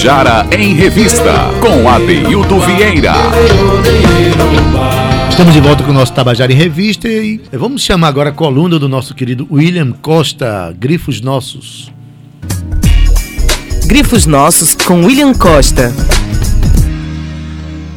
[0.00, 3.12] Tabajara em Revista, com Adeildo Vieira.
[5.28, 8.78] Estamos de volta com o nosso Tabajara em Revista e vamos chamar agora a coluna
[8.78, 11.92] do nosso querido William Costa, Grifos Nossos.
[13.84, 15.92] Grifos Nossos com William Costa.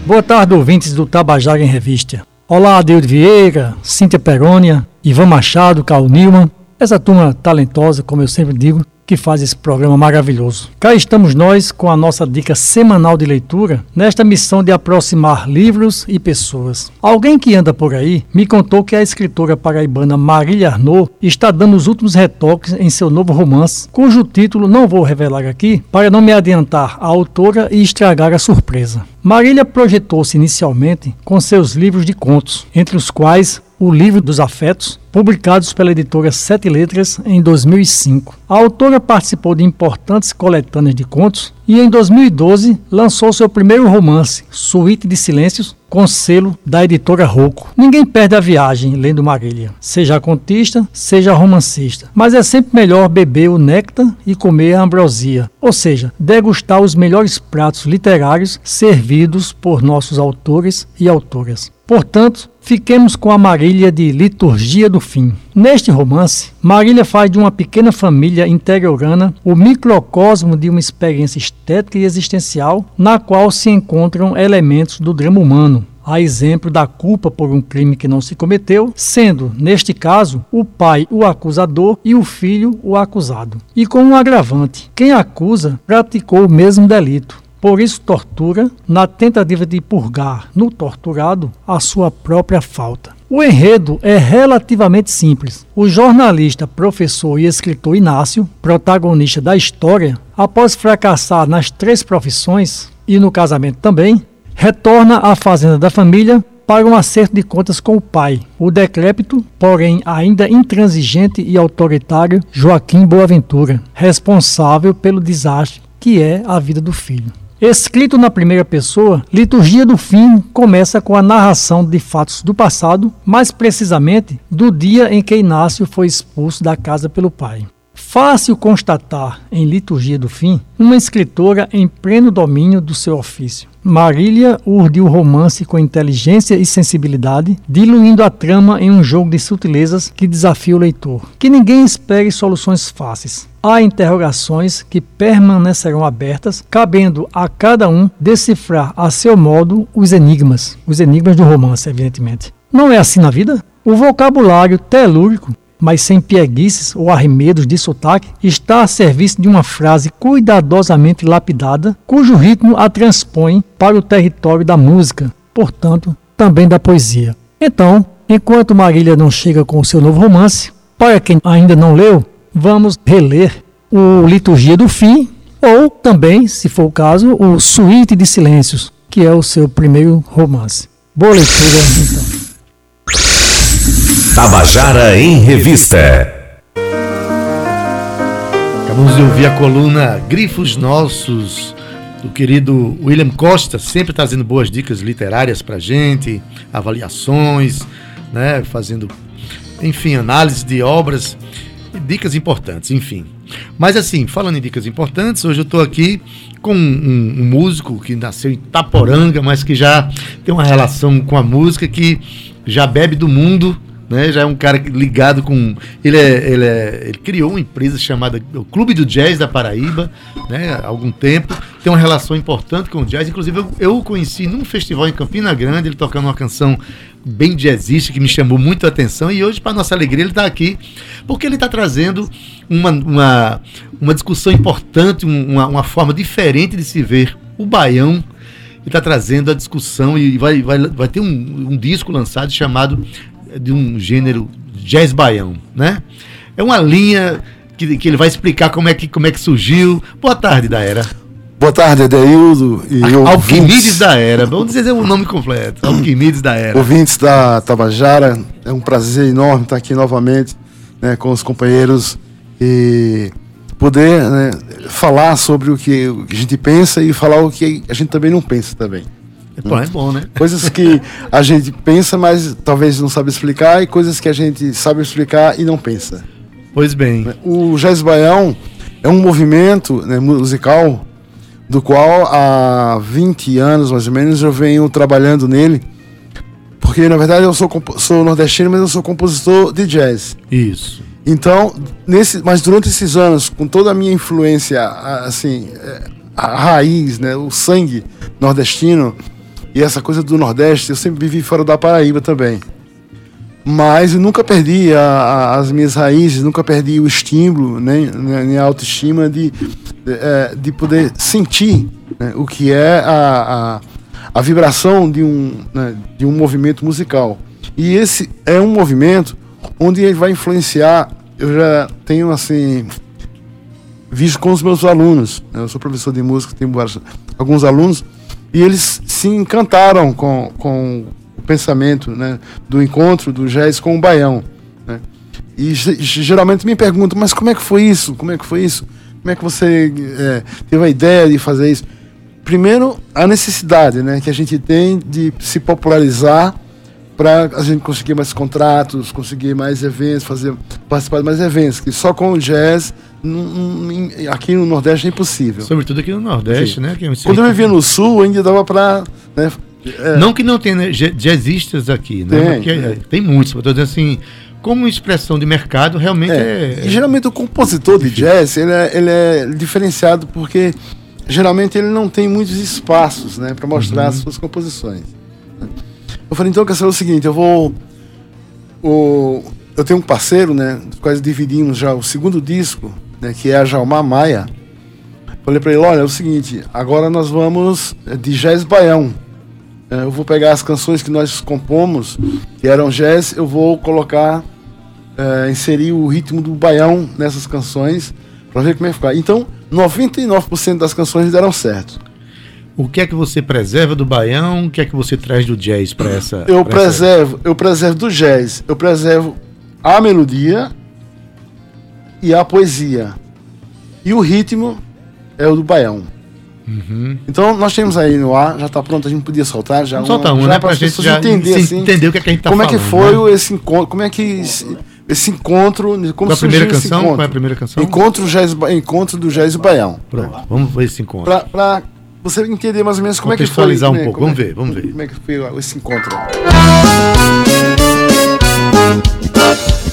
[0.06, 2.28] Boa tarde, ouvintes do Tabajara em Revista.
[2.50, 8.58] Olá, Adeildo Vieira, Cíntia Perônia, Ivan Machado, Carl Nilman, essa turma talentosa, como eu sempre
[8.58, 10.70] digo, que faz esse programa maravilhoso.
[10.80, 16.06] Cá estamos nós com a nossa dica semanal de leitura, nesta missão de aproximar livros
[16.08, 16.92] e pessoas.
[17.02, 21.76] Alguém que anda por aí me contou que a escritora paraibana Marília Arnaud está dando
[21.76, 26.22] os últimos retoques em seu novo romance, cujo título não vou revelar aqui para não
[26.22, 29.13] me adiantar a autora e estragar a surpresa.
[29.24, 35.00] Marília projetou-se inicialmente com seus livros de contos, entre os quais o Livro dos Afetos,
[35.14, 38.38] publicados pela editora Sete Letras em 2005.
[38.50, 44.44] A autora participou de importantes coletâneas de contos e em 2012 lançou seu primeiro romance,
[44.52, 47.72] Suíte de Silêncios, com selo da editora Rocco.
[47.78, 53.50] Ninguém perde a viagem lendo Marília, seja contista, seja romancista, mas é sempre melhor beber
[53.50, 59.84] o néctar e comer a ambrosia, ou seja, degustar os melhores pratos literários servidos por
[59.84, 61.72] nossos autores e autoras.
[61.86, 65.34] Portanto, fiquemos com a Marília de Liturgia do Fim.
[65.54, 71.98] Neste romance, Marília faz de uma pequena família interiorana o microcosmo de uma experiência estética
[71.98, 77.50] e existencial na qual se encontram elementos do drama humano, a exemplo da culpa por
[77.50, 82.24] um crime que não se cometeu, sendo, neste caso, o pai o acusador e o
[82.24, 83.58] filho o acusado.
[83.76, 87.43] E com um agravante: quem acusa praticou o mesmo delito.
[87.64, 93.16] Por isso, tortura, na tentativa de purgar no torturado a sua própria falta.
[93.30, 95.66] O enredo é relativamente simples.
[95.74, 103.18] O jornalista, professor e escritor Inácio, protagonista da história, após fracassar nas três profissões e
[103.18, 104.22] no casamento também,
[104.54, 109.42] retorna à fazenda da família para um acerto de contas com o pai, o decrépito,
[109.58, 116.92] porém ainda intransigente e autoritário Joaquim Boaventura, responsável pelo desastre que é a vida do
[116.92, 117.32] filho.
[117.66, 123.10] Escrito na primeira pessoa, Liturgia do Fim começa com a narração de fatos do passado,
[123.26, 127.66] mais precisamente do dia em que Inácio foi expulso da casa pelo pai.
[127.94, 133.70] Fácil constatar em Liturgia do Fim uma escritora em pleno domínio do seu ofício.
[133.82, 139.40] Marília urde o romance com inteligência e sensibilidade, diluindo a trama em um jogo de
[139.40, 141.22] sutilezas que desafia o leitor.
[141.40, 143.53] Que ninguém espere soluções fáceis.
[143.66, 150.78] Há interrogações que permanecerão abertas, cabendo a cada um decifrar a seu modo os enigmas,
[150.86, 152.54] os enigmas do romance, evidentemente.
[152.72, 153.64] Não é assim na vida?
[153.86, 155.54] O vocabulário telúrico
[155.84, 161.94] mas sem pieguices ou arremedos de sotaque, está a serviço de uma frase cuidadosamente lapidada,
[162.08, 167.36] cujo ritmo a transpõe para o território da música, portanto, também da poesia.
[167.60, 172.24] Então, enquanto Marília não chega com o seu novo romance, para quem ainda não leu,
[172.54, 175.30] vamos reler o Liturgia do Fim,
[175.62, 180.24] ou também, se for o caso, o Suíte de Silêncios, que é o seu primeiro
[180.28, 180.90] romance.
[181.16, 181.58] Boa leitura,
[182.02, 182.44] então.
[184.36, 186.34] Tabajara em Revista.
[188.84, 191.76] Acabamos de ouvir a coluna Grifos Nossos,
[192.22, 196.42] do querido William Costa, sempre trazendo boas dicas literárias para gente,
[196.72, 197.82] avaliações,
[198.32, 199.08] né, fazendo,
[199.82, 201.38] enfim, análise de obras
[202.00, 203.26] dicas importantes, enfim.
[203.78, 206.22] Mas assim, falando em dicas importantes, hoje eu estou aqui
[206.62, 210.10] com um, um, músico que nasceu em Taporanga, mas que já
[210.44, 212.20] tem uma relação com a música que
[212.66, 213.78] já bebe do mundo
[214.14, 214.32] né?
[214.32, 215.76] Já é um cara ligado com.
[216.04, 220.12] Ele, é, ele, é, ele criou uma empresa chamada o Clube do Jazz da Paraíba,
[220.50, 220.80] né?
[220.82, 221.56] Há algum tempo.
[221.84, 223.28] Tem uma relação importante com o jazz.
[223.28, 226.78] Inclusive, eu, eu o conheci num festival em Campina Grande, ele tocando uma canção
[227.26, 229.32] bem jazzista que me chamou muito a atenção.
[229.32, 230.78] E hoje, para nossa alegria, ele está aqui
[231.26, 232.30] porque ele está trazendo
[232.70, 233.62] uma, uma,
[234.02, 238.24] uma discussão importante, uma, uma forma diferente de se ver o baião
[238.84, 243.06] ele está trazendo a discussão e vai, vai, vai ter um, um disco lançado chamado
[243.60, 246.04] de um gênero jazz baião, né?
[246.58, 247.42] É uma linha
[247.78, 250.04] que, que ele vai explicar como é que, como é que surgiu.
[250.22, 251.23] Boa tarde, da era.
[251.64, 252.84] Boa tarde, Adeildo.
[252.92, 254.46] E Alquimides da Era.
[254.46, 255.88] Vamos dizer o nome completo.
[255.88, 256.78] Alquimides da Era.
[256.78, 260.58] Ouvintes da Tabajara, é um prazer enorme estar aqui novamente
[261.02, 262.20] né, com os companheiros
[262.60, 263.32] e
[263.80, 264.52] poder né,
[264.90, 268.42] falar sobre o que a gente pensa e falar o que a gente também não
[268.42, 269.06] pensa também.
[269.64, 270.24] Bom, é bom, né?
[270.38, 271.02] Coisas que
[271.32, 275.58] a gente pensa, mas talvez não sabe explicar, e coisas que a gente sabe explicar
[275.58, 276.26] e não pensa.
[276.74, 277.26] Pois bem.
[277.42, 278.54] O jazz baião
[279.02, 281.06] é um movimento né, musical
[281.70, 285.82] do qual há 20 anos mais ou menos eu venho trabalhando nele.
[286.80, 290.38] Porque na verdade eu sou, sou nordestino, mas eu sou compositor de jazz.
[290.52, 291.02] Isso.
[291.26, 291.74] Então,
[292.06, 295.70] nesse, mas durante esses anos, com toda a minha influência, assim,
[296.36, 298.04] a raiz, né, o sangue
[298.40, 299.16] nordestino
[299.74, 302.60] e essa coisa do Nordeste, eu sempre vivi fora da Paraíba também.
[303.66, 308.64] Mas eu nunca perdi a, a, as minhas raízes, nunca perdi o estímulo, nem, a
[308.64, 309.68] autoestima de, de,
[310.06, 311.88] é, de poder sentir
[312.20, 317.38] né, o que é a, a, a vibração de um, né, de um movimento musical.
[317.78, 319.38] E esse é um movimento
[319.80, 321.10] onde ele vai influenciar.
[321.40, 322.86] Eu já tenho assim
[324.12, 325.42] visto com os meus alunos.
[325.54, 326.72] Né, eu sou professor de música, tenho
[327.38, 328.04] alguns alunos
[328.54, 331.06] e eles se encantaram com, com
[331.46, 334.44] pensamento né, do encontro do jazz com o baião.
[334.86, 335.00] Né?
[335.58, 338.16] E geralmente me perguntam, mas como é que foi isso?
[338.16, 338.86] Como é que foi isso?
[339.22, 341.84] Como é que você é, teve a ideia de fazer isso?
[342.44, 346.56] Primeiro, a necessidade né, que a gente tem de se popularizar
[347.16, 350.54] para a gente conseguir mais contratos, conseguir mais eventos, fazer
[350.90, 352.94] participar de mais eventos, que só com o jazz
[354.30, 355.64] aqui no Nordeste é impossível.
[355.64, 356.82] Sobretudo aqui no Nordeste, Sim.
[356.82, 356.98] né?
[357.00, 359.04] É Quando eu vivia no Sul, ainda dava para
[359.36, 359.52] né,
[359.86, 360.18] é.
[360.18, 362.40] Não que não tenha né, jazzistas aqui, né?
[362.40, 362.98] Tem, Porque, é.
[363.10, 364.20] tem muitos, mas dizendo assim,
[364.62, 366.80] como expressão de mercado, realmente é.
[366.80, 366.88] é...
[366.88, 370.74] geralmente o compositor de jazz, ele é, ele é diferenciado porque
[371.28, 373.54] geralmente ele não tem muitos espaços, né?
[373.54, 374.10] Para mostrar uhum.
[374.10, 375.04] as suas composições.
[376.30, 377.74] Eu falei, então, quer saber o seguinte, eu vou...
[378.82, 379.44] O,
[379.78, 380.82] eu tenho um parceiro, né?
[381.00, 383.34] Quase dividimos já o segundo disco, né?
[383.34, 384.46] Que é a Jalmar Maia.
[385.44, 389.14] Falei para ele, olha, é o seguinte, agora nós vamos de jazz baião.
[389.94, 392.18] É, eu vou pegar as canções que nós compomos,
[392.58, 394.44] que eram jazz, eu vou colocar,
[395.16, 398.12] é, inserir o ritmo do baião nessas canções,
[398.52, 399.14] para ver como é que ficar.
[399.14, 402.00] Então, 99% das canções deram certo.
[402.76, 404.66] O que é que você preserva do baião?
[404.66, 406.44] O que é que você traz do jazz para essa?
[406.48, 407.48] Eu pra preservo, essa...
[407.48, 408.64] eu preservo do jazz.
[408.68, 409.36] Eu preservo
[409.84, 410.72] a melodia
[412.20, 413.14] e a poesia.
[414.04, 414.80] E o ritmo
[415.38, 416.13] é o do baião.
[416.68, 417.18] Uhum.
[417.28, 420.02] Então nós temos aí no ar, já está pronto, a gente podia soltar já.
[420.02, 420.60] Um, né?
[420.60, 422.62] Para a gente já entender, assim, entender o que, é que a gente está Como
[422.62, 423.34] falando, é que foi né?
[423.34, 423.88] esse encontro?
[423.88, 424.42] Como é que
[425.08, 425.90] esse, encontro?
[425.90, 427.04] Como Qual a primeira canção?
[427.04, 427.84] Qual é a primeira canção?
[427.84, 430.00] Encontro, jazz, encontro do Jazz Baião.
[430.10, 431.32] Pronto, vamos ver esse encontro.
[431.52, 431.84] Para
[432.24, 433.76] você entender mais ou menos como é que foi.
[433.76, 434.04] um né?
[434.06, 434.90] pouco, vamos é, ver, vamos ver.
[434.90, 436.10] Como é que foi esse encontro?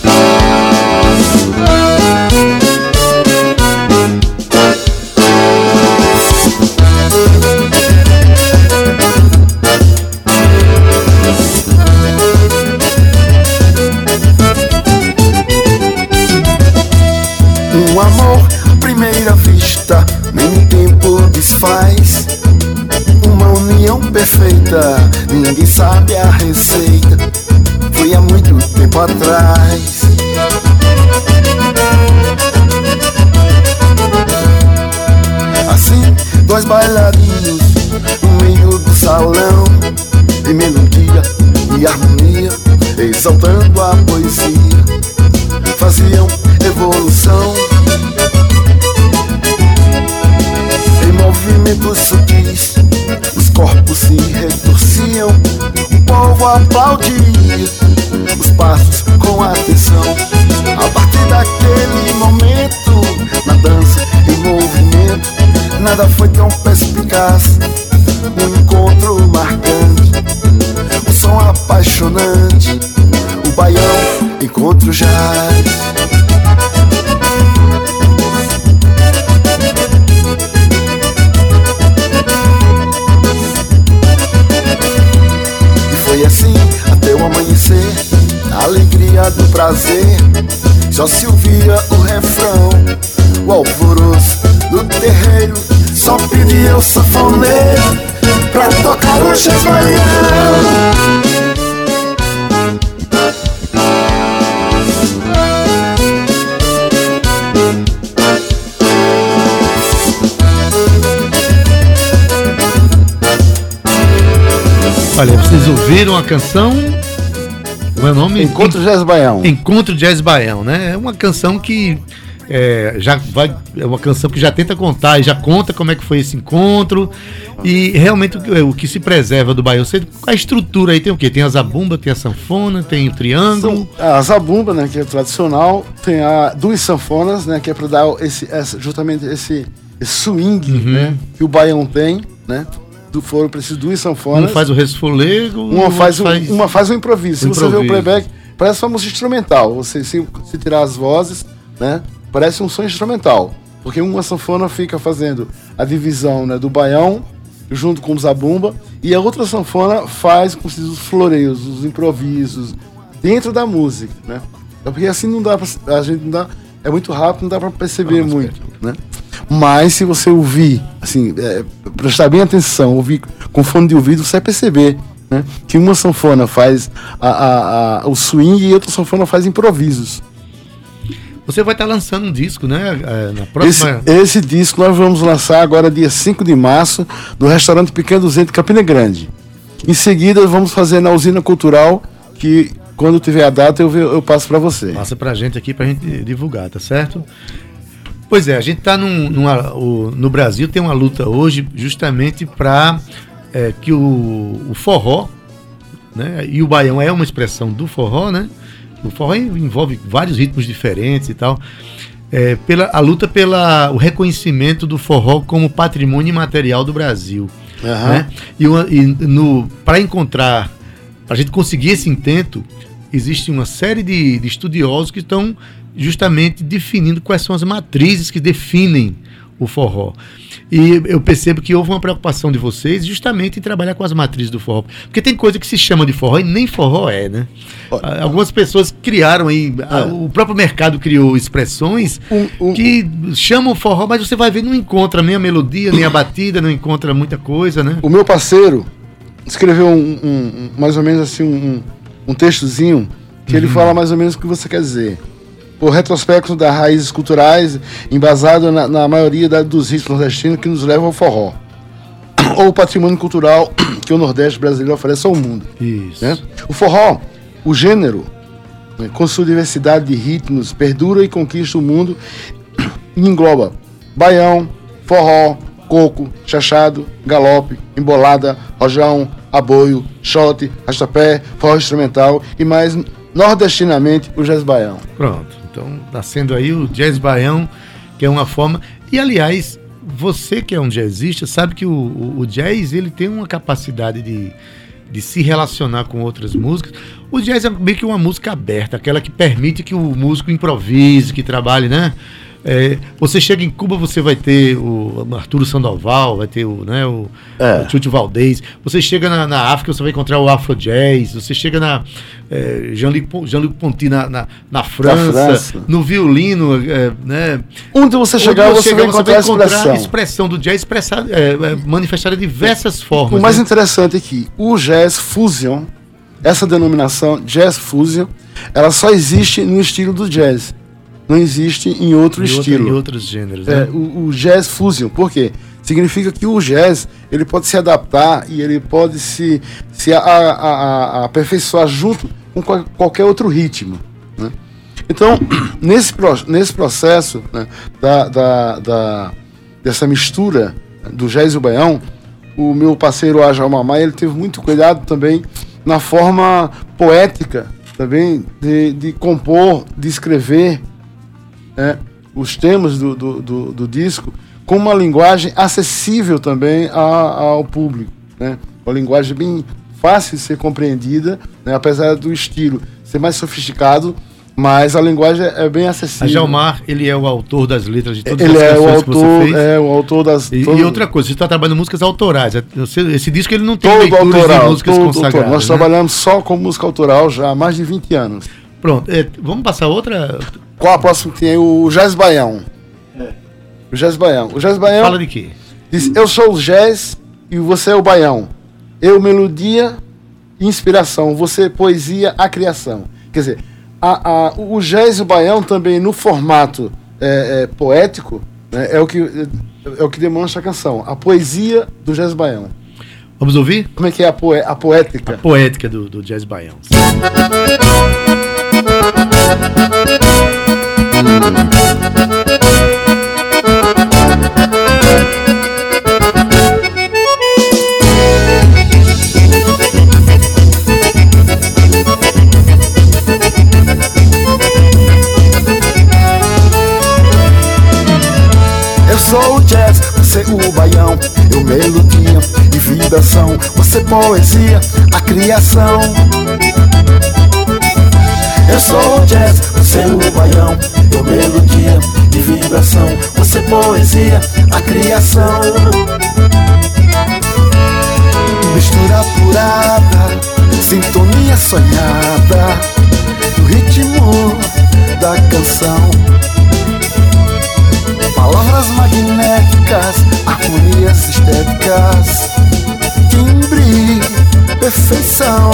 [0.00, 1.76] perfeita,
[25.50, 27.16] ninguém sabe a receita.
[27.92, 30.02] Foi há muito tempo atrás.
[35.68, 36.16] Assim,
[36.46, 37.60] dois bailarinos
[38.22, 39.64] no meio do salão,
[40.48, 41.22] em melodia
[41.78, 42.50] e harmonia,
[42.98, 44.84] exaltando a poesia,
[45.78, 46.28] faziam
[46.64, 47.54] evolução.
[51.02, 52.69] Em movimentos sutis
[56.40, 57.64] o povo aplaudia
[58.38, 60.02] os passos com atenção.
[60.82, 65.28] A partir daquele momento, na dança e movimento,
[65.80, 67.58] nada foi tão perspicaz.
[68.40, 70.12] Um encontro marcante,
[71.06, 72.80] um som apaixonante,
[73.46, 75.39] o baião encontro jazz.
[115.16, 116.72] Olha, vocês ouviram a canção
[117.94, 118.42] como é o nome?
[118.42, 119.44] Encontro Jazz Baião.
[119.44, 120.92] Encontro Jazz Baião, né?
[120.92, 121.98] É uma canção que
[122.50, 125.94] é, já vai é uma canção que já tenta contar e já conta como é
[125.94, 127.08] que foi esse encontro
[127.62, 129.84] e realmente o, o que se preserva do baião
[130.26, 133.88] a estrutura aí tem o quê tem a zabumba tem a sanfona tem o triângulo
[133.96, 137.86] São, a zabumba né que é tradicional tem a duas sanfonas né que é para
[137.86, 139.64] dar esse essa, justamente esse
[140.00, 140.92] esse swing, Uhum.
[140.92, 141.14] né?
[141.36, 142.66] Que o baião tem, né?
[143.12, 144.50] Do foram preciso duas Um sanfonas.
[144.50, 147.40] faz o resfolego, o uma faz, um, uma faz um improviso.
[147.40, 148.26] Se você vê o playback,
[148.56, 149.74] parece uma música instrumental.
[149.74, 151.44] Você se, se tirar as vozes,
[151.78, 152.00] né?
[152.32, 153.54] Parece um som instrumental.
[153.82, 157.22] Porque uma sanfona fica fazendo a divisão né, do baião
[157.70, 162.74] junto com o zabumba e a outra sanfona faz com os floreios, os improvisos
[163.22, 164.40] dentro da música, né?
[164.84, 166.46] É porque assim não dá pra, a gente não dá
[166.82, 168.92] é muito rápido, não dá para perceber mas muito, né?
[169.48, 171.64] Mas se você ouvir, assim, é,
[171.96, 173.20] prestar bem atenção, ouvir
[173.52, 174.98] com fone de ouvido, você vai perceber
[175.30, 180.22] né, que uma sanfona faz a, a- a- o swing e outra sanfona faz improvisos.
[181.50, 182.98] Você vai estar lançando um disco, né?
[183.02, 184.02] é, Na Esse, próxima.
[184.06, 187.06] esse disco nós vamos lançar agora, dia 5 de março,
[187.38, 189.28] no restaurante Pequeno 200 Campina Grande.
[189.86, 192.02] Em seguida, vamos fazer na usina cultural,
[192.34, 194.92] que quando tiver a data eu, eu passo para você.
[194.92, 197.24] Passa pra gente aqui pra gente divulgar, tá certo?
[198.28, 203.00] Pois é, a gente tá o- no Brasil tem uma luta hoje justamente para
[203.80, 205.26] que o, o forró,
[206.14, 206.46] né?
[206.48, 208.48] E o baião é uma expressão do forró, né?
[209.04, 211.58] O forró envolve vários ritmos diferentes e tal.
[212.32, 217.50] É, pela, a luta pelo reconhecimento do forró como patrimônio imaterial do Brasil.
[217.82, 218.08] Aham.
[218.08, 218.28] né?
[218.58, 219.16] E, e
[219.84, 220.70] para encontrar,
[221.26, 222.62] para a gente conseguir esse intento,
[223.12, 225.56] existe uma série de, de estudiosos que estão
[225.96, 229.16] justamente definindo quais são as matrizes que definem
[229.60, 230.12] o forró.
[230.72, 234.50] E eu percebo que houve uma preocupação de vocês justamente em trabalhar com as matrizes
[234.50, 234.84] do forró.
[235.04, 237.46] Porque tem coisa que se chama de forró e nem forró é, né?
[238.02, 243.74] Ah, Algumas pessoas criaram aí, ah, o próprio mercado criou expressões Um- um- que chamam
[243.74, 247.12] forró, mas você vai ver, não encontra nem a melodia, nem a batida, não encontra
[247.12, 247.98] muita coisa, né?
[248.02, 248.86] O meu parceiro
[249.46, 251.82] escreveu um, um- mais ou menos assim um,
[252.26, 253.06] um textozinho
[253.46, 255.18] que ele fala mais ou menos o que você quer dizer.
[255.80, 260.82] O retrospecto das raízes culturais, embasado na, na maioria da- dos ritmos nordestinos que nos
[260.84, 261.52] levam ao forró.
[262.56, 263.72] Ou o patrimônio cultural
[264.04, 265.64] que o Nordeste brasileiro oferece ao mundo.
[265.80, 266.24] Isso.
[266.24, 266.36] né?
[266.68, 267.18] O forró,
[267.64, 268.26] o gênero,
[268.98, 272.16] né, com sua diversidade de ritmos, perdura e conquista o mundo
[273.16, 273.72] e engloba
[274.14, 274.68] baião,
[275.06, 275.56] forró,
[275.88, 282.96] coco, chachado, galope, embolada, rojão, aboio, shot, rastapé, forró instrumental e mais
[283.34, 284.98] nordestinamente o jazz baião.
[285.16, 285.59] Pronto.
[285.70, 287.68] Então, nascendo aí o jazz baião,
[288.18, 288.80] que é uma forma.
[289.12, 293.28] E aliás, você que é um jazzista, sabe que o, o- o jazz ele tem
[293.28, 294.52] uma capacidade de,
[295.10, 296.92] de se relacionar com outras músicas.
[297.30, 301.32] O jazz é meio que uma música aberta, aquela que permite que o músico improvise,
[301.32, 302.12] que trabalhe, né?
[302.64, 307.06] É, você chega em Cuba, você vai ter o Arturo Sandoval, vai ter o, né,
[307.06, 307.26] o,
[307.58, 307.82] É.
[307.86, 308.62] o Chucho Valdez.
[308.84, 311.34] Você chega na, na África, você vai encontrar o Afro Jazz.
[311.34, 312.02] Você chega na
[312.50, 315.84] é, Jean-Luc Jean-Luc Ponty na, na, na França, França.
[315.88, 317.60] no violino, é, né?
[317.94, 319.92] Onde você chegar, Onde você, chegar, vai encontrar a expressão.
[319.92, 323.38] a expressão do jazz expressada, é, é, manifestada de diversas formas.
[323.38, 323.62] O mais né?
[323.62, 325.84] interessante é que o jazz fusion,
[326.42, 328.26] essa denominação jazz fusion,
[328.74, 330.74] ela só existe no estilo do jazz.
[331.30, 332.88] Não existe em outro outra- estilo.
[332.88, 333.68] em outros gêneros.
[333.68, 333.90] É, né?
[333.92, 335.52] o, o jazz fusion, por quê?
[335.82, 340.52] Significa que o jazz ele pode se adaptar e ele pode se, se a, a-
[341.20, 343.98] a- aperfeiçoar junto com qual- qualquer outro ritmo.
[344.36, 344.50] né?
[345.08, 345.38] Então,
[345.80, 346.12] nesse,
[346.48, 347.66] nesse processo né,
[348.00, 349.32] da, da- da-
[349.84, 350.74] dessa mistura
[351.12, 352.00] do jazz e o baião,
[352.56, 355.42] o meu parceiro Ajal Mamai, ele teve muito cuidado também
[355.84, 360.80] na forma poética também de, de compor, de escrever
[361.76, 361.98] né,
[362.34, 364.32] os temas do, do, do- do disco
[364.66, 366.94] com uma linguagem acessível também a-
[367.40, 368.12] ao público.
[368.38, 368.56] Né?
[368.86, 369.64] Uma linguagem bem
[370.00, 374.14] fácil de ser compreendida, né, apesar do estilo ser mais sofisticado,
[374.56, 376.28] mas a linguagem é bem A acessível.
[376.28, 379.08] Jalmar, ele é o autor das letras de todas Ele as é o canções que
[379.10, 379.56] você autor, fez.
[379.56, 380.52] é o autor das.
[380.52, 382.54] E, todo- e outra coisa, você está trabalhando músicas autorais.
[382.54, 382.62] É,
[383.14, 385.34] Esse disco ele não tem todo leituras de autoral, músicas todo consagradas.
[385.34, 385.52] autoral.
[385.54, 385.76] Nós né?
[385.76, 388.44] trabalhamos só com música autoral já há mais de 20 anos.
[388.82, 390.38] Pronto, é, vamos passar outra.
[390.80, 391.56] Qual a próxima que tem?
[391.56, 392.62] O Jazz Baião.
[393.92, 394.48] O Jazz Baião.
[394.54, 395.50] O Jazz Baião Fala de quê?
[395.90, 397.16] diz: Eu sou o jazz
[397.50, 398.48] e você é o baião.
[399.00, 399.96] Eu, melodia
[400.60, 401.34] inspiração.
[401.36, 403.04] Você, poesia, a criação.
[403.32, 403.58] Quer dizer,
[404.00, 408.40] a- a- o jazz e o baião também no formato é, é, poético
[408.72, 409.18] né, é, o que,
[409.98, 411.04] é o que demonstra a canção.
[411.06, 412.68] A poesia do jazz baião.
[413.38, 413.88] Vamos ouvir?
[413.94, 415.36] Como é que é a, poe- a poética?
[415.38, 416.76] Poética do, do jazz baião.
[419.92, 419.99] Eu
[440.44, 441.18] você o baião.
[441.52, 442.38] Eu melodia
[442.72, 444.80] e vibração, você poesia,
[445.12, 446.00] a criação.
[448.70, 450.78] Eu sou o jazz, você o baião.
[451.12, 451.98] Eu melodia
[452.34, 454.40] e vibração, você poesia,
[454.72, 455.60] a criação.
[458.74, 460.40] Mistura apurada,
[460.80, 462.80] sintonia sonhada,
[463.58, 464.56] o ritmo
[465.20, 466.39] da canção.
[468.40, 470.16] Palavras magnéticas,
[470.46, 472.50] harmonias estéticas,
[473.28, 474.18] timbre,
[474.80, 475.70] perfeição.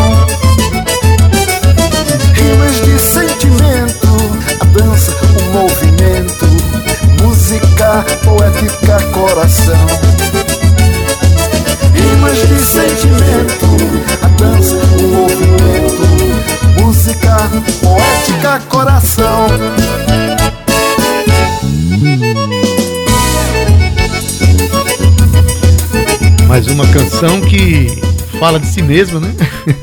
[2.34, 4.08] Rimas de sentimento,
[4.60, 6.46] a dança, o movimento,
[7.22, 10.45] música, poética, coração.
[26.56, 27.86] Mais uma canção que
[28.40, 29.30] fala de si mesma, né?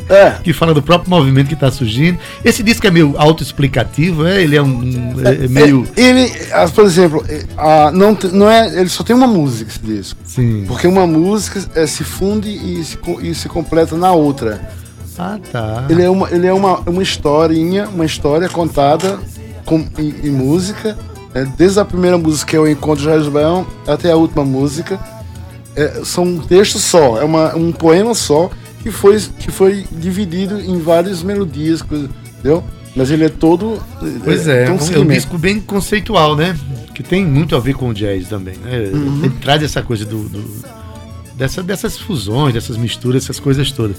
[0.10, 0.32] É.
[0.42, 2.18] que fala do próprio movimento que está surgindo.
[2.44, 4.42] Esse disco é meio autoexplicativo, é?
[4.42, 5.14] Ele é um.
[5.24, 5.88] É, é meio.
[5.96, 9.70] É, ele, ah, por exemplo, é, ah, não, não é, ele só tem uma música
[9.70, 10.20] esse disco.
[10.26, 10.66] Sim.
[10.68, 14.60] Porque uma música é, se funde e se, e se completa na outra.
[15.16, 15.86] Ah, tá.
[15.88, 19.20] Ele é uma, ele é uma, uma historinha, uma história contada
[19.64, 20.98] com, em, em música.
[21.36, 21.48] né?
[21.56, 25.00] desde a primeira música, que é o Encontro de Jair Baião, até a última música.
[25.76, 28.50] É, são um texto só, é uma, um poema só,
[28.82, 32.64] que foi, que foi dividido em várias melodias, coisa- entendeu?
[32.96, 33.82] Mas ele é todo.
[34.24, 35.14] Pois é, é um um, segmento.
[35.14, 36.56] disco bem conceitual, né?
[36.94, 38.92] Que tem muito a ver com o jazz também, né?
[38.94, 39.22] Uhum.
[39.24, 40.64] Ele traz essa coisa do, do-
[41.36, 43.98] dessa, dessas fusões, dessas misturas, essas coisas todas.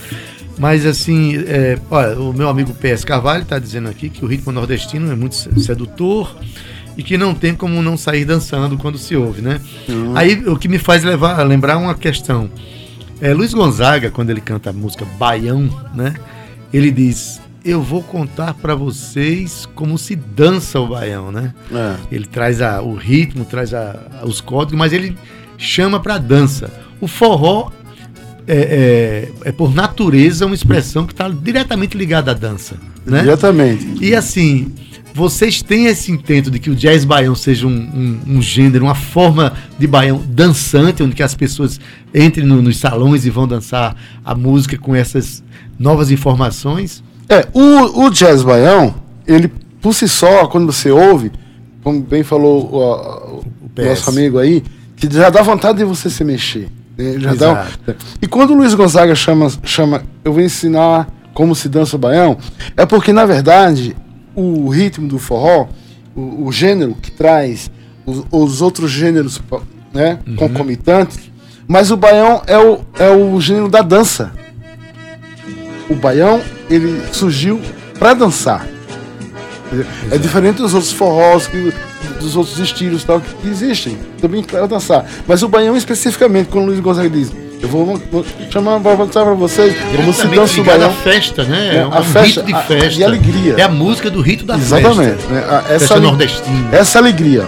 [0.56, 4.52] Mas assim, é, olha, o meu amigo PS Carvalho está dizendo aqui que o ritmo
[4.52, 6.36] nordestino é muito sedutor
[6.96, 9.60] e que não tem como não sair dançando quando se ouve, né?
[10.14, 12.48] Aí o que me faz levar, lembrar uma questão.
[13.20, 16.14] É, Luiz Gonzaga, quando ele canta a música Baião, né?
[16.72, 21.54] Ele diz: Eu vou contar para vocês como se dança o baião, né?
[21.72, 21.94] É.
[22.12, 25.16] Ele traz a- o ritmo, traz a- a- os códigos, mas ele
[25.56, 26.70] chama para dança.
[27.00, 27.70] O forró
[28.46, 33.20] é, é- é, por natureza uma expressão que está diretamente ligada à dança, né?
[33.22, 33.86] Diretamente.
[34.04, 34.70] E assim,
[35.14, 38.94] vocês têm esse intento de que o jazz baião seja um, um- um gênero, uma
[38.96, 41.80] forma de baião dançante, onde que as pessoas
[42.12, 45.42] entrem no- nos salões e vão dançar a música com essas
[45.78, 47.02] novas informações?
[47.28, 48.94] É, o, o jazz baião,
[49.26, 49.50] ele
[49.80, 51.30] por si só, quando você ouve,
[51.82, 54.64] como bem falou o, o- o nosso amigo aí,
[54.96, 56.68] que já dá vontade de você se mexer.
[56.98, 57.14] né?
[57.18, 57.96] Já dá- Exato.
[58.20, 62.36] e quando o Luiz Gonzaga chama, chama Eu vou ensinar como se dança o baião,
[62.76, 63.96] é porque, na verdade,
[64.34, 65.68] o ritmo do forró,
[66.14, 67.70] o, o gênero que traz
[68.04, 69.40] os, os outros gêneros
[69.92, 71.18] né, concomitantes,
[71.66, 74.32] mas o baião é o, é o gênero da dança
[75.88, 77.60] o baião ele surgiu
[77.98, 78.66] para dançar.
[80.10, 81.48] É diferente dos outros forrós,
[82.20, 85.04] dos outros estilos tal, que existem também para dançar.
[85.26, 87.32] Mas o baião especificamente, quando o Luiz Gonzaga diz,
[87.64, 90.92] eu vou, vou chamar para mostrar para vocês como se dança o baião.
[90.92, 91.70] festa, né?
[91.72, 93.00] É, É, um a festa, rito de a- festa.
[93.00, 93.54] e alegria.
[93.58, 95.16] É a música do rito da Exatamente.
[95.22, 95.32] festa.
[95.32, 95.44] né?
[95.48, 96.68] A- Festa Essa, nordestina.
[96.72, 97.44] essa alegria.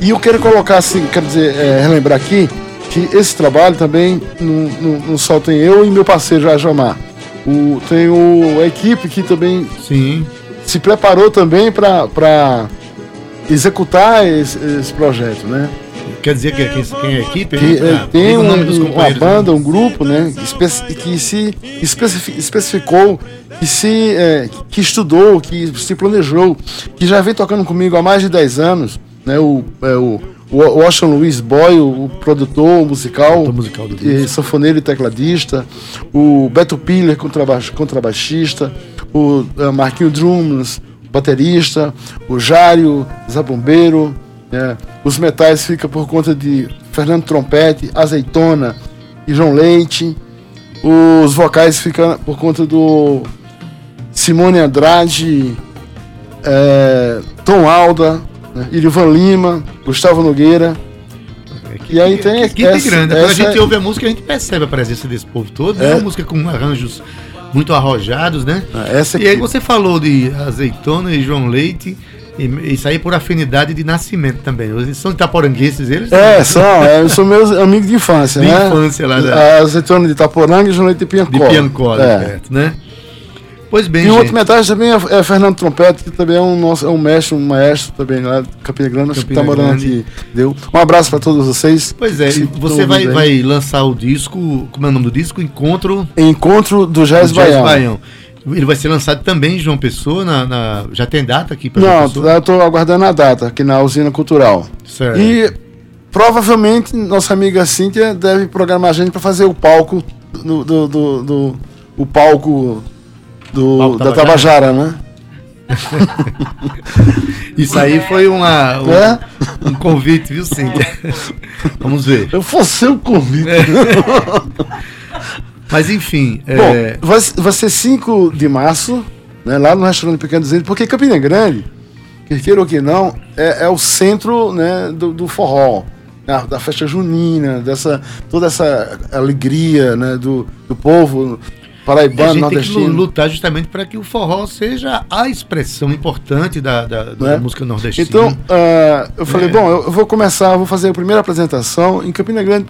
[0.00, 2.48] E eu quero colocar assim, quero dizer, é, relembrar aqui,
[2.90, 6.96] que esse trabalho também não, não, não só tem eu e meu parceiro Jajamar.
[7.46, 10.26] O, tem o, a equipe que também Sim.
[10.64, 12.66] se preparou também para
[13.48, 15.68] executar esse, esse projeto, né?
[16.22, 17.56] Quer dizer que quem, quem é a equipe?
[17.58, 18.56] Que, eh, Ah, tem o um- uma
[18.88, 20.32] companheiros, banda, um grupo, né,
[21.02, 23.18] que se especifi- especificou,
[23.58, 26.56] que se eh, que estudou, que se planejou,
[26.96, 29.38] que já vem tocando comigo há mais de 10 anos, né?
[29.38, 30.20] O, é, o,
[30.50, 35.64] o Washington Luiz Boy, o, o produtor musical, Produtor musical e sanfoneiro e tecladista,
[36.12, 38.72] o Beto Piller, contraba contrabaixista,
[39.12, 40.80] o eh, Marquinho Drumans,
[41.12, 41.92] baterista,
[42.28, 44.14] o Jário, Zabombeiro,
[44.50, 44.76] né?
[45.04, 48.74] os metais ficam por conta de Fernando Trompete, Azeitona
[49.26, 50.16] e João Leite,
[50.82, 53.22] os vocais ficam por conta do
[54.12, 55.56] Simone Andrade,
[56.42, 58.20] eh, Tom Alda,
[58.54, 58.68] né?
[58.72, 60.76] Irivan Lima, Gustavo Nogueira.
[61.74, 63.14] Equipe- E aí tem equipe essa- grande.
[63.14, 65.80] Quando a gente ouve a música, a gente percebe a presença desse povo todo.
[65.82, 65.94] É, É.
[65.94, 67.02] uma música com arranjos
[67.54, 68.62] muito arrojados, né?
[68.92, 71.96] Essa E aí você falou de Azeitona e João Leite.
[72.46, 74.70] E isso aí por afinidade de nascimento também.
[74.70, 76.10] Eles são itaporangueses, eles?
[76.12, 78.66] É, são, é, são meus amigos de infância, De né?
[78.68, 81.30] infância lá da- A azeitona de Itaporanga e Leite de Piancó.
[81.38, 82.18] De Piancó, é.
[82.18, 82.74] perto, né?
[83.70, 84.18] Pois bem, E gente.
[84.18, 87.36] outro metade também é, é Fernando Trompete, que também é um, nosso, é um mestre,
[87.36, 90.04] um maestro também lá de Campina Grande, que tá morando aqui.
[90.34, 90.56] Deu.
[90.74, 91.94] Um abraço para todos vocês.
[91.96, 95.40] Pois é, você vai, vai lançar o disco, como é o nome do disco?
[95.40, 97.64] Encontro Encontro do Jazz, do Jazz Baiano.
[97.64, 98.00] Baião.
[98.46, 101.82] Ele vai ser lançado também em João Pessoa, na, na- já tem data aqui para
[101.82, 104.66] João Não, eu estou aguardando a data aqui na usina cultural.
[104.84, 105.18] Certo.
[105.20, 105.52] E
[106.10, 111.22] provavelmente nossa amiga Cíntia deve programar a gente para fazer o palco do, do, do-
[111.22, 111.60] do-
[111.96, 112.82] o palco
[113.52, 114.68] do, Palco da Tabajara.
[114.68, 114.94] Tabajara, né?
[117.56, 119.18] Isso aí foi uma, um, É?
[119.66, 120.86] um convite, viu, Cíntia?
[121.78, 122.28] Vamos ver.
[122.32, 123.48] Eu fosse o convite.
[125.70, 126.56] Mas enfim, é,
[127.00, 129.04] Bom, vai, vai ser 5 de março,
[129.44, 131.64] né, lá no restaurante Pequeno Dizendo, porque Campina Grande,
[132.42, 135.84] queira ou que não, é, é o centro né, do, do forró,
[136.26, 141.38] da, da festa junina, dessa, toda essa alegria né, do, do povo
[141.82, 142.92] a paraibano, gente tem que nordestino.
[142.94, 147.36] lutar justamente para que o forró seja a expressão importante da, da, da Né?
[147.38, 148.06] música nordestina.
[148.08, 149.50] Então, ah, eu falei, É.
[149.50, 152.66] bom, eu, vou começar, vou fazer a primeira apresentação em Campina Grande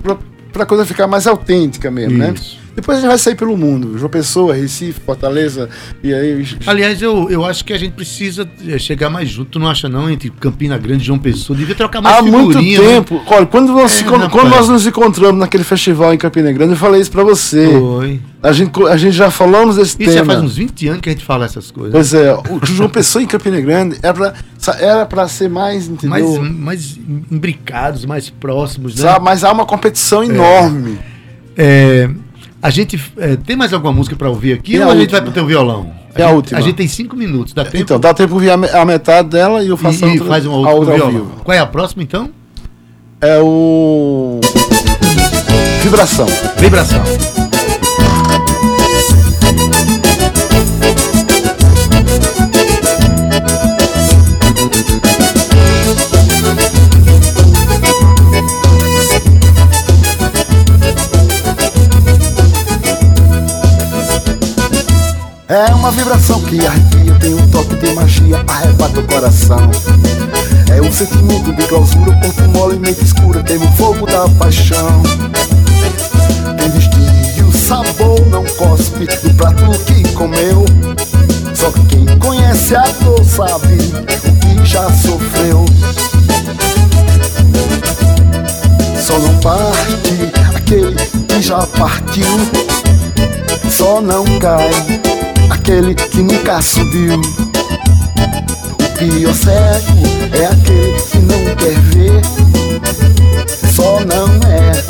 [0.53, 2.33] para a coisa ficar mais autêntica mesmo, né?
[2.81, 2.91] Isso.
[2.91, 5.69] Depois a gente vai sair pelo mundo, João Pessoa, Recife, Fortaleza,
[6.03, 6.47] e aí...
[6.67, 9.89] Aliás, eu, eu acho que a gente precisa eh, chegar mais junto, tu não acha
[9.89, 10.11] não?
[10.11, 12.77] Entre Campina Grande e João Pessoa, devia trocar mais Há muito né?
[12.77, 13.21] tempo.
[13.27, 16.77] Olha, quando, nós, É, quando, quando nós nos encontramos naquele festival em Campina Grande, eu
[16.79, 17.69] falei isso pra você.
[17.79, 18.21] Foi.
[18.43, 20.33] A gente, a gente já falamos desse Isso já tema.
[20.33, 21.93] faz uns 20 anos que a gente fala essas coisas.
[21.93, 25.87] Pois é, o João Pessoa em Campina Grande era pra, sa- era pra ser mais,
[25.89, 26.09] entendeu?
[26.41, 26.99] mais, mais
[27.31, 29.19] imbricados, mais próximos, né?
[29.21, 30.99] Mas há uma competição enorme.
[31.57, 32.09] É,
[32.63, 35.11] a gente é, tem mais alguma música para ouvir aqui Tem ou a a gente
[35.11, 35.91] vai pro teu violão?
[36.15, 36.59] É a gente, última.
[36.59, 37.77] A gente tem cinco minutos, dá tempo?
[37.79, 40.09] Então, dá tempo de ouvir a, me- a metade dela e eu faço e, a
[40.09, 41.27] e outra, faz uma a outra, outra com ao violão.
[41.29, 41.41] vivo.
[41.45, 42.31] Qual é a próxima então?
[43.21, 44.41] É o.
[45.83, 46.27] Vibração.
[46.59, 47.40] Vibração.
[65.91, 69.71] Uma vibração que arrepia, tem um toque de magia, arrebata o coração.
[70.73, 75.03] É um sentimento de clausura, corpo mole, mente escura, tem o fogo da paixão.
[76.59, 80.65] Quem distingue o sabor não cospe do prato que comeu.
[81.55, 85.65] Só quem conhece a dor sabe o que já sofreu.
[88.97, 90.95] Só não parte aquele
[91.27, 92.90] que já partiu.
[93.81, 94.71] Só não cai
[95.49, 97.19] aquele que nunca subiu.
[97.19, 102.21] O pior cego é aquele que não quer ver.
[103.75, 104.85] Só não é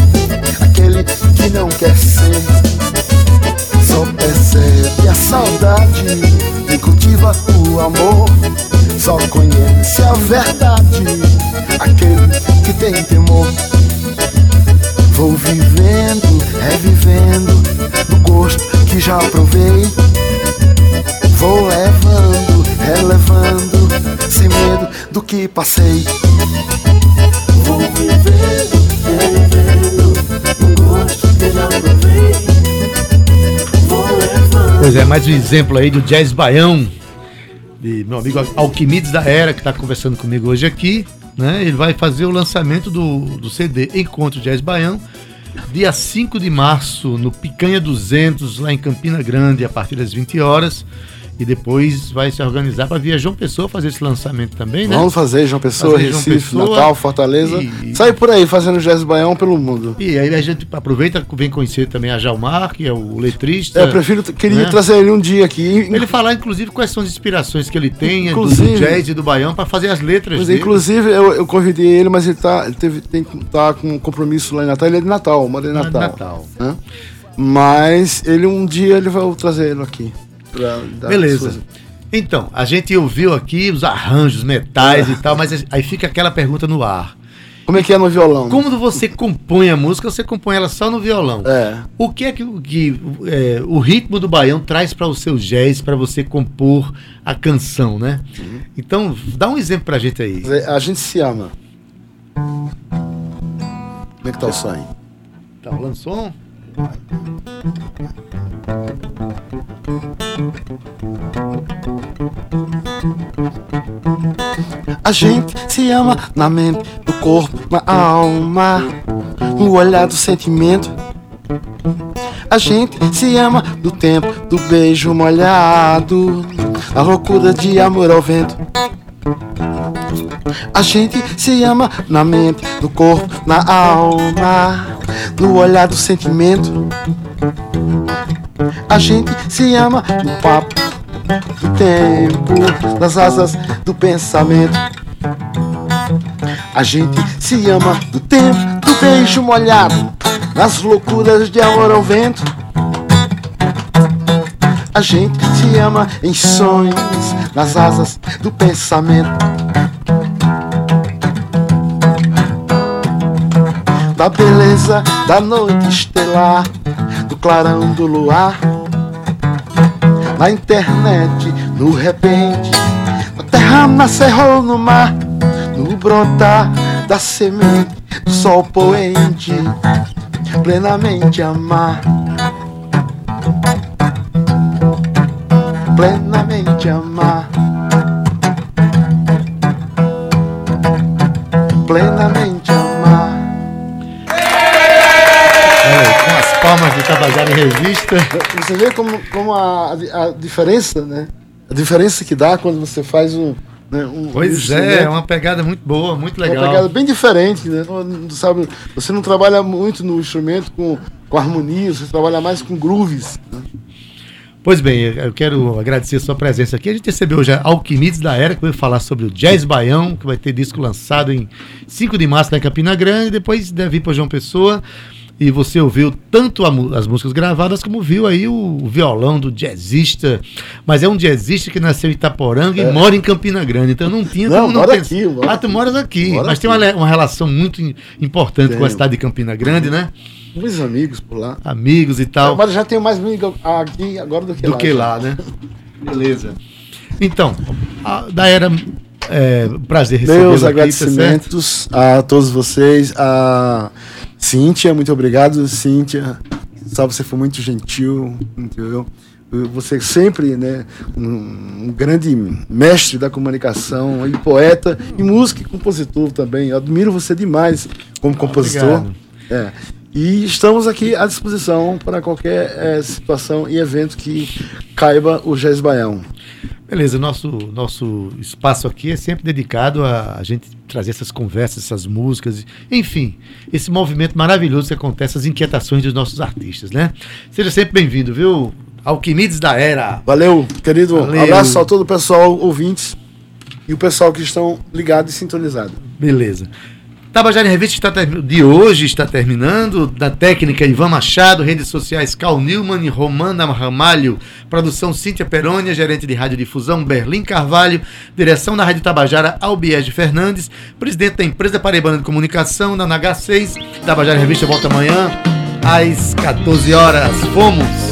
[0.60, 2.34] aquele que não quer ser.
[3.86, 6.20] Só percebe a saudade
[6.68, 7.30] e cultiva
[7.68, 8.28] o amor.
[8.98, 11.04] Só conhece a verdade
[11.78, 13.46] aquele que tem temor.
[15.12, 17.59] Vou vivendo, revivendo
[19.00, 19.82] já provei.
[21.36, 23.88] Vou levando, relevando,
[24.28, 26.04] sem medo do que passei.
[27.64, 28.80] Vou vivendo.
[34.82, 36.86] Pois é, mais um exemplo aí do jazz baião,
[37.80, 41.06] de meu amigo Alquimides da Era, que está conversando comigo hoje aqui.
[41.36, 41.62] Né?
[41.62, 45.00] Ele vai fazer o lançamento do, do CD Encontro Jazz Baião,
[45.72, 50.40] dia 5 de março, no Picanha 200, lá em Campina Grande, a partir das 20
[50.40, 50.84] horas.
[51.40, 54.94] E depois vai se organizar para vir a João Pessoa fazer esse lançamento também, né?
[54.94, 57.56] Vamos fazer João Pessoa, Fazer João Recife, Pessoa Natal, Fortaleza.
[57.62, 59.96] e- Sai por aí fazendo jazz baião pelo mundo.
[59.98, 63.80] E aí a gente aproveita, vem conhecer também a Jalmar, que é o letrista.
[63.80, 64.68] É, eu prefiro, queria né?
[64.70, 65.62] trazer ele um dia aqui.
[65.90, 69.14] Ele falar, inclusive, quais são as inspirações que ele tem do- Inclusive- do jazz e
[69.14, 70.60] do baião para fazer as letras Mas, dele.
[70.60, 74.54] inclusive, eu, eu convidei ele, mas ele tá, ele teve, tem, tá com um compromisso
[74.54, 74.86] lá em Natal.
[74.88, 76.00] Ele é de Natal, mora em Ah, de Natal.
[76.02, 76.46] Natal.
[76.58, 76.76] né?
[77.36, 80.12] Mas ele um dia ele vai trazer ele aqui.
[80.50, 81.62] Pra dar Beleza.
[82.12, 86.66] Então, a gente ouviu aqui os arranjos, metais e tal, mas aí fica aquela pergunta
[86.66, 87.16] no ar.
[87.64, 88.48] Como é que é no violão?
[88.48, 91.44] Como você compõe a música, você compõe ela só no violão.
[91.46, 91.84] É.
[91.96, 95.80] O que é que, que, é, o ritmo do baião traz para o seu jazz,
[95.80, 96.92] para você compor
[97.24, 98.20] a canção, né?
[98.36, 98.60] Uhum.
[98.76, 100.42] Então, dá um exemplo pra gente aí.
[100.66, 101.52] A gente se ama.
[102.34, 104.96] Como é que tá o som?
[105.62, 106.32] Tá rolando som?
[115.02, 118.82] A gente se ama na mente, no corpo, na alma,
[119.58, 120.90] no olhar do sentimento.
[122.50, 126.44] A gente se ama do tempo do beijo molhado,
[126.94, 128.56] a loucura de amor ao vento.
[130.74, 134.98] A gente se ama na mente, no corpo, na alma,
[135.38, 136.88] no olhar do sentimento.
[138.88, 140.79] A gente se ama no papo
[141.76, 144.76] tempo, nas asas do pensamento.
[146.74, 150.12] A gente se ama do tempo do beijo molhado,
[150.54, 152.42] nas loucuras de amor ao vento.
[154.92, 156.94] A gente se ama em sonhos,
[157.54, 159.30] nas asas do pensamento.
[164.16, 166.64] Da beleza da noite estelar,
[167.28, 168.58] do clarão do luar.
[170.40, 172.70] Na internet, no repente,
[173.36, 175.12] na terra nascer ou no mar,
[175.76, 176.72] no brotar
[177.06, 179.52] da semente, do sol poente,
[180.62, 182.00] plenamente amar.
[185.94, 187.46] Plenamente amar.
[191.86, 192.59] Plenamente
[196.80, 198.16] com as palmas do Tabajara em Revista.
[198.62, 201.28] Você vê como, como a, a diferença, né?
[201.68, 203.54] A diferença que dá quando você faz um.
[203.90, 206.68] Né, um Pois instrumento, é, é uma pegada muito boa, muito uma legal.
[206.68, 207.84] pegada bem diferente, né?
[208.30, 210.96] Sabe, você não trabalha muito no instrumento com,
[211.28, 213.38] com harmonia, você trabalha mais com grooves.
[213.50, 213.60] né?
[214.62, 216.90] Pois bem, eu quero agradecer a sua presença aqui.
[216.90, 220.26] A gente recebeu já Alquimides da Era, que vai falar sobre o Jazz Baião, que
[220.26, 221.48] vai ter disco lançado em
[221.86, 224.82] 5 de março em Campina Grande, depois deve ir para João Pessoa.
[225.42, 230.38] E você ouviu tanto a as músicas gravadas, como viu aí o, violão do jazzista.
[230.86, 234.22] Mas é um jazzista que nasceu em Itaporanga e mora em Campina Grande, então não
[234.22, 234.50] tinha É.
[234.50, 235.14] Não, como não mora pensar.
[235.14, 236.32] aqui, mora ah, tu moras aqui.
[236.32, 238.90] Mora mas tem uma, uma relação muito im- importante com a Tenho.
[238.90, 240.10] cidade de Campina Grande, né?
[240.54, 241.56] Muitos amigos por lá.
[241.64, 242.54] Amigos e tal.
[242.54, 244.76] Mas já tenho mais amigos aqui agora do que do lá.
[244.76, 245.38] que lá, né?
[246.02, 246.54] Beleza.
[247.18, 247.56] Então,
[248.04, 248.70] a, da era.
[249.32, 253.14] É, prazer receber Meus aqui, tá agradecimentos a todos vocês.
[253.16, 253.90] A
[254.40, 256.38] Cíntia, muito obrigado, Cíntia.
[256.86, 259.06] Sabe, você foi muito gentil, entendeu?
[259.74, 262.34] Você sempre, né, um, um grande
[262.68, 266.70] mestre da comunicação, e poeta, e músico e compositor também.
[266.70, 267.88] Eu admiro você demais
[268.20, 269.06] como compositor.
[269.50, 269.72] É.
[270.12, 274.48] E estamos aqui à disposição para qualquer eh, situação e evento que
[274.96, 276.22] caiba o Jazz Baião.
[276.88, 282.06] Beleza, nosso, nosso espaço aqui é sempre dedicado a, a gente trazer essas conversas, essas
[282.06, 283.36] músicas, enfim,
[283.72, 287.12] esse movimento maravilhoso que acontece, as inquietações dos nossos artistas, né?
[287.50, 288.74] Seja sempre bem-vindo, viu?
[289.04, 290.22] Alquimides da Era.
[290.26, 291.20] Valeu, querido.
[291.20, 291.42] Valeu.
[291.42, 293.16] Abraço a todo o pessoal, ouvintes
[293.88, 295.92] e o pessoal que estão ligados e sintonizados.
[296.18, 296.68] Beleza.
[297.32, 300.08] Tabajara em Revista está de hoje está terminando.
[300.08, 304.36] Da técnica Ivan Machado, redes sociais Cal Newman e Romana Ramalho,
[304.68, 308.00] produção Cíntia Perônia, gerente de radiodifusão Berlim Carvalho,
[308.36, 313.76] direção da Rádio Tabajara Albiege Fernandes, presidente da empresa Paraibana de Comunicação, da NH6.
[314.04, 315.30] Tabajara em Revista volta amanhã
[315.84, 317.36] às 14 horas.
[317.54, 318.09] Fomos!